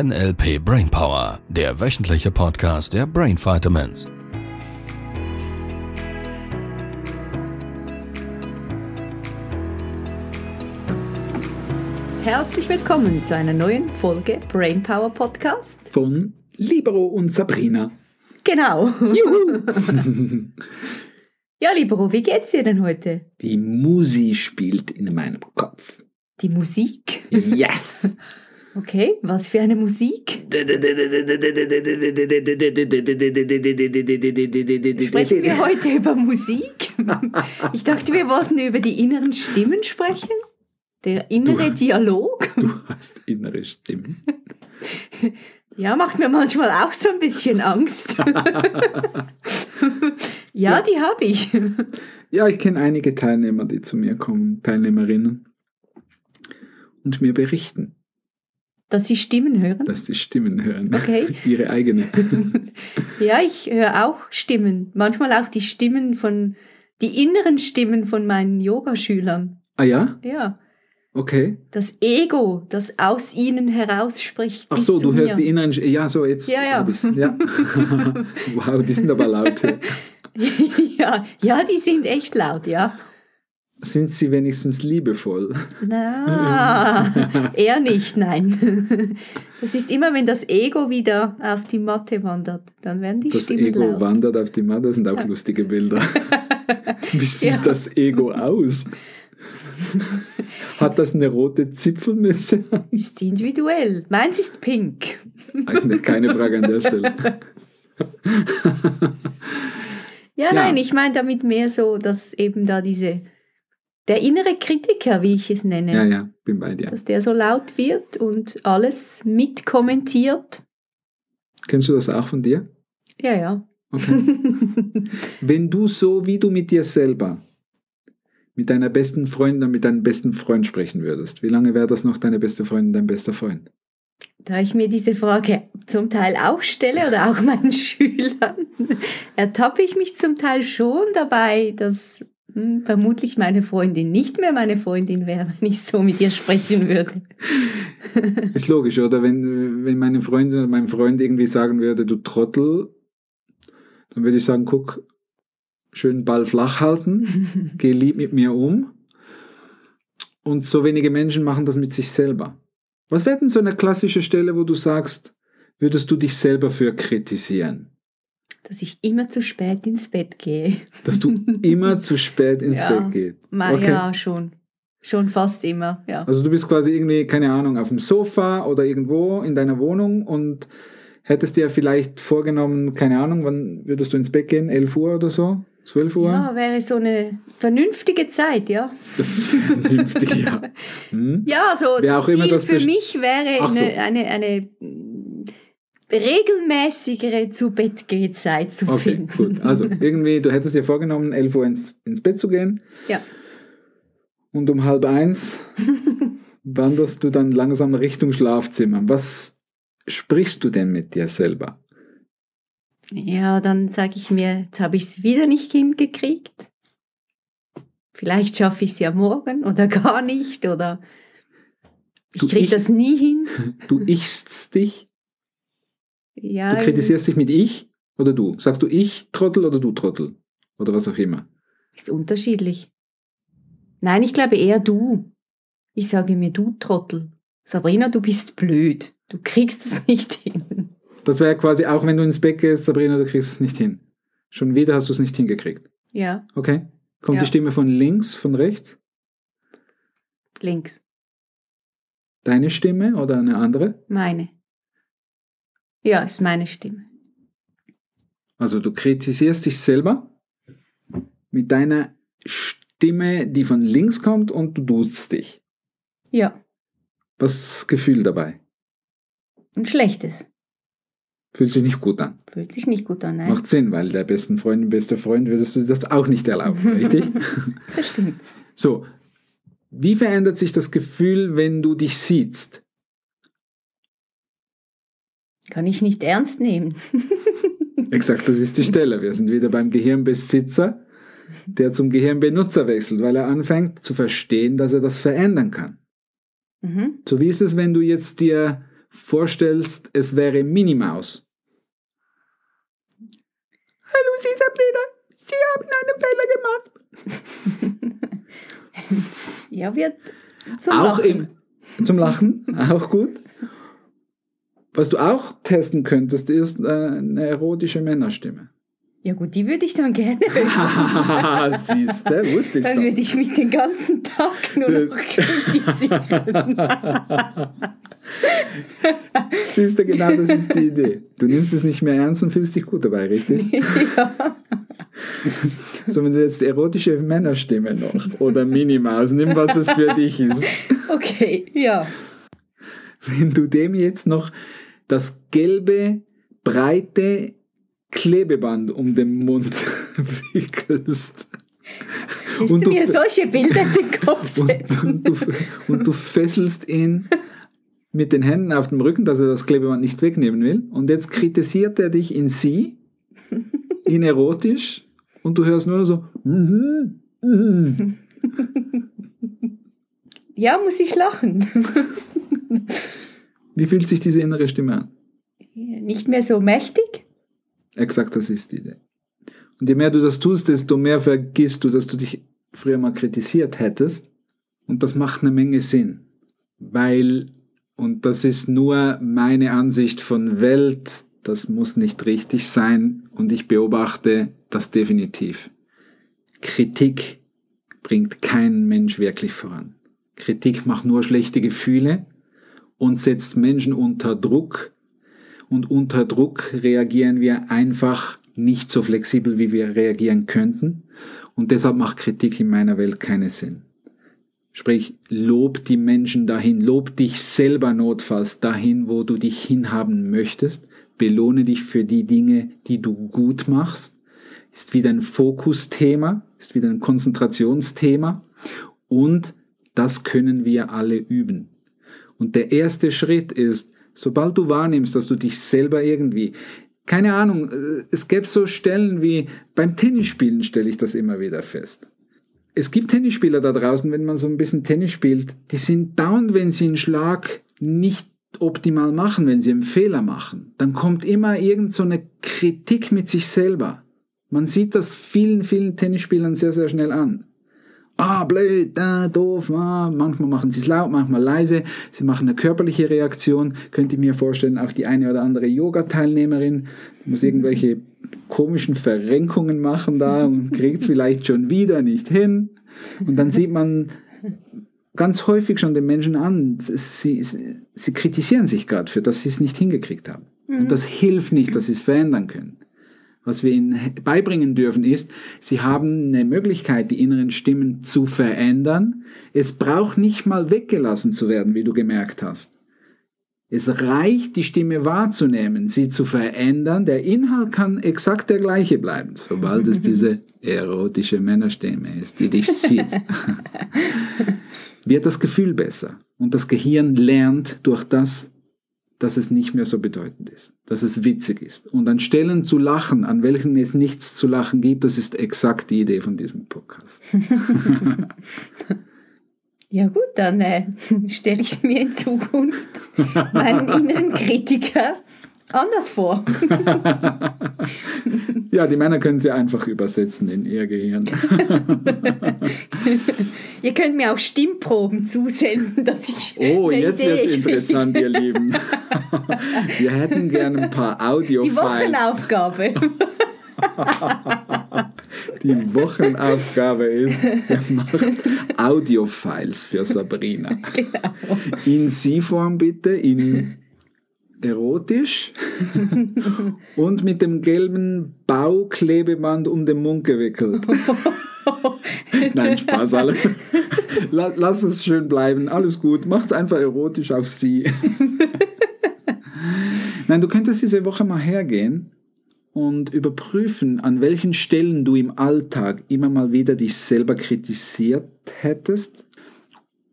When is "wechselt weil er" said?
292.86-293.46